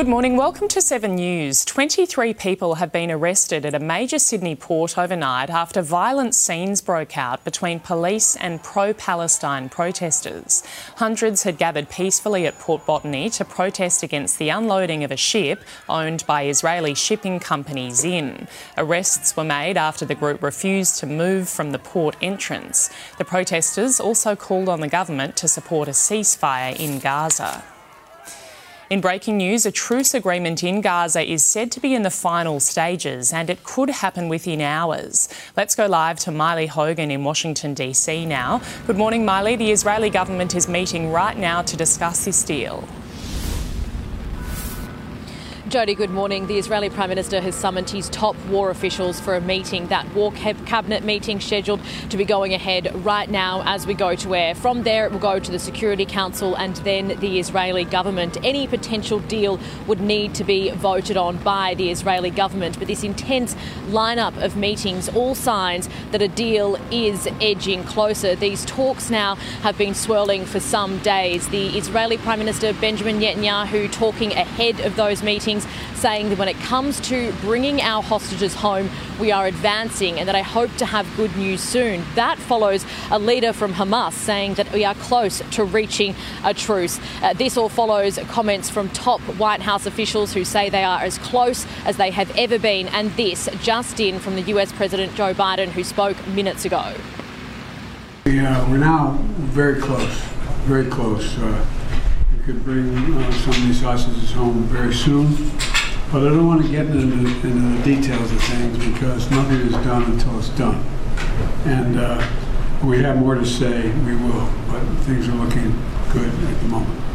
[0.00, 0.34] Good morning.
[0.34, 1.62] Welcome to 7 News.
[1.66, 7.18] 23 people have been arrested at a major Sydney port overnight after violent scenes broke
[7.18, 10.62] out between police and pro Palestine protesters.
[10.96, 15.62] Hundreds had gathered peacefully at Port Botany to protest against the unloading of a ship
[15.86, 18.48] owned by Israeli shipping company ZIM.
[18.78, 22.88] Arrests were made after the group refused to move from the port entrance.
[23.18, 27.62] The protesters also called on the government to support a ceasefire in Gaza.
[28.90, 32.58] In breaking news, a truce agreement in Gaza is said to be in the final
[32.58, 35.28] stages and it could happen within hours.
[35.56, 38.26] Let's go live to Miley Hogan in Washington, D.C.
[38.26, 38.60] now.
[38.88, 39.54] Good morning, Miley.
[39.54, 42.82] The Israeli government is meeting right now to discuss this deal.
[45.70, 46.48] Jody, good morning.
[46.48, 49.86] The Israeli Prime Minister has summoned his top war officials for a meeting.
[49.86, 54.34] That war cabinet meeting scheduled to be going ahead right now as we go to
[54.34, 54.56] air.
[54.56, 58.36] From there, it will go to the Security Council and then the Israeli government.
[58.42, 62.76] Any potential deal would need to be voted on by the Israeli government.
[62.76, 63.54] But this intense
[63.90, 68.34] lineup of meetings, all signs that a deal is edging closer.
[68.34, 71.48] These talks now have been swirling for some days.
[71.50, 75.59] The Israeli Prime Minister Benjamin Netanyahu talking ahead of those meetings
[75.94, 80.34] saying that when it comes to bringing our hostages home, we are advancing and that
[80.34, 82.04] I hope to have good news soon.
[82.14, 87.00] That follows a leader from Hamas saying that we are close to reaching a truce.
[87.22, 91.18] Uh, this all follows comments from top White House officials who say they are as
[91.18, 95.34] close as they have ever been, and this just in from the US President Joe
[95.34, 96.94] Biden, who spoke minutes ago.
[98.26, 100.14] Yeah, we're now very close,
[100.64, 101.38] very close.
[101.38, 101.64] Uh,
[102.44, 105.34] could bring uh, some of these hostages home very soon.
[106.10, 109.72] But I don't want to get into, into the details of things because nothing is
[109.84, 110.84] done until it's done.
[111.66, 112.26] And uh,
[112.84, 114.50] we have more to say, we will.
[114.68, 115.70] But things are looking
[116.12, 117.09] good at the moment.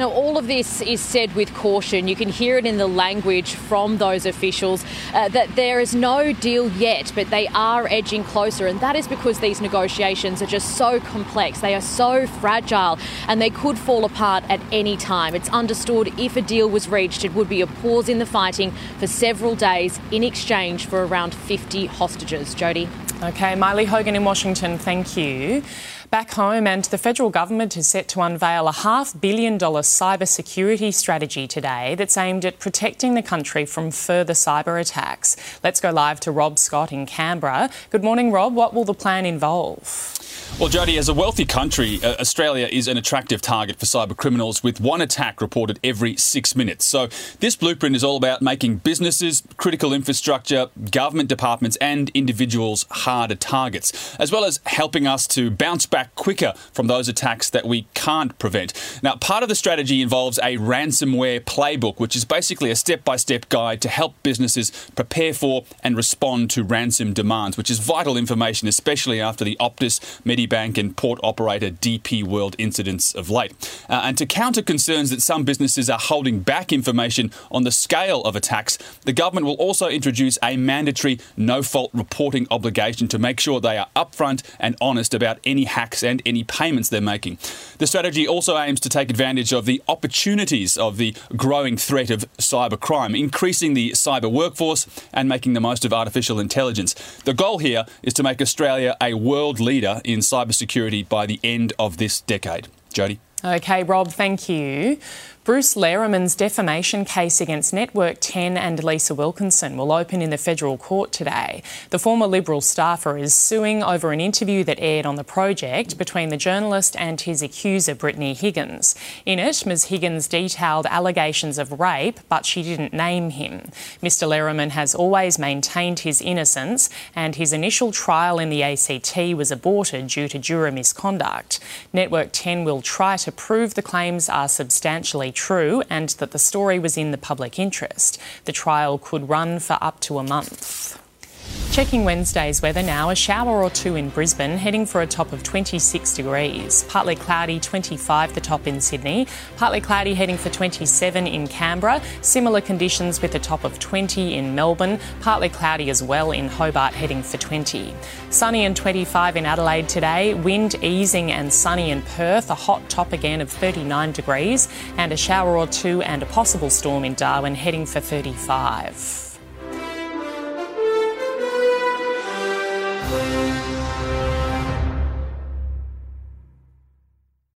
[0.00, 2.08] Now, all of this is said with caution.
[2.08, 6.32] You can hear it in the language from those officials uh, that there is no
[6.32, 8.66] deal yet, but they are edging closer.
[8.66, 11.60] And that is because these negotiations are just so complex.
[11.60, 12.98] They are so fragile
[13.28, 15.34] and they could fall apart at any time.
[15.34, 18.70] It's understood if a deal was reached, it would be a pause in the fighting
[18.98, 22.54] for several days in exchange for around 50 hostages.
[22.54, 22.88] Jody.
[23.22, 25.62] Okay, Miley Hogan in Washington, thank you.
[26.10, 30.26] Back home, and the federal government is set to unveil a half billion dollar cyber
[30.26, 35.36] security strategy today that's aimed at protecting the country from further cyber attacks.
[35.62, 37.70] Let's go live to Rob Scott in Canberra.
[37.90, 38.54] Good morning, Rob.
[38.54, 40.19] What will the plan involve?
[40.58, 44.62] Well, Jody, as a wealthy country, uh, Australia is an attractive target for cyber criminals
[44.62, 46.84] with one attack reported every six minutes.
[46.84, 53.36] So, this blueprint is all about making businesses, critical infrastructure, government departments, and individuals harder
[53.36, 57.86] targets, as well as helping us to bounce back quicker from those attacks that we
[57.94, 59.00] can't prevent.
[59.02, 63.16] Now, part of the strategy involves a ransomware playbook, which is basically a step by
[63.16, 68.18] step guide to help businesses prepare for and respond to ransom demands, which is vital
[68.18, 73.52] information, especially after the Optus Medibank and port operator DP World incidents of late.
[73.88, 78.22] Uh, and to counter concerns that some businesses are holding back information on the scale
[78.22, 83.40] of attacks, the government will also introduce a mandatory no fault reporting obligation to make
[83.40, 87.38] sure they are upfront and honest about any hacks and any payments they're making.
[87.78, 92.30] The strategy also aims to take advantage of the opportunities of the growing threat of
[92.36, 96.94] cybercrime, increasing the cyber workforce and making the most of artificial intelligence.
[97.24, 101.72] The goal here is to make Australia a world leader in cybersecurity by the end
[101.78, 102.68] of this decade.
[102.92, 103.20] Jody.
[103.44, 104.98] Okay, Rob, thank you.
[105.50, 110.78] Bruce Lehrmann's defamation case against Network 10 and Lisa Wilkinson will open in the federal
[110.78, 111.64] court today.
[111.90, 116.28] The former Liberal staffer is suing over an interview that aired on the project between
[116.28, 118.94] the journalist and his accuser, Brittany Higgins.
[119.26, 123.72] In it, Ms Higgins detailed allegations of rape, but she didn't name him.
[124.00, 129.50] Mr Lehrmann has always maintained his innocence, and his initial trial in the ACT was
[129.50, 131.58] aborted due to juror misconduct.
[131.92, 136.78] Network 10 will try to prove the claims are substantially true and that the story
[136.78, 138.20] was in the public interest.
[138.44, 140.69] The trial could run for up to a month.
[141.70, 145.44] Checking Wednesday's weather now, a shower or two in Brisbane, heading for a top of
[145.44, 146.82] 26 degrees.
[146.88, 149.28] Partly cloudy, 25 the top in Sydney.
[149.56, 152.02] Partly cloudy, heading for 27 in Canberra.
[152.22, 154.98] Similar conditions with a top of 20 in Melbourne.
[155.20, 157.94] Partly cloudy as well in Hobart, heading for 20.
[158.30, 160.34] Sunny and 25 in Adelaide today.
[160.34, 162.50] Wind easing and sunny in Perth.
[162.50, 164.68] A hot top again of 39 degrees.
[164.96, 169.29] And a shower or two and a possible storm in Darwin, heading for 35.
[173.10, 173.59] Bye.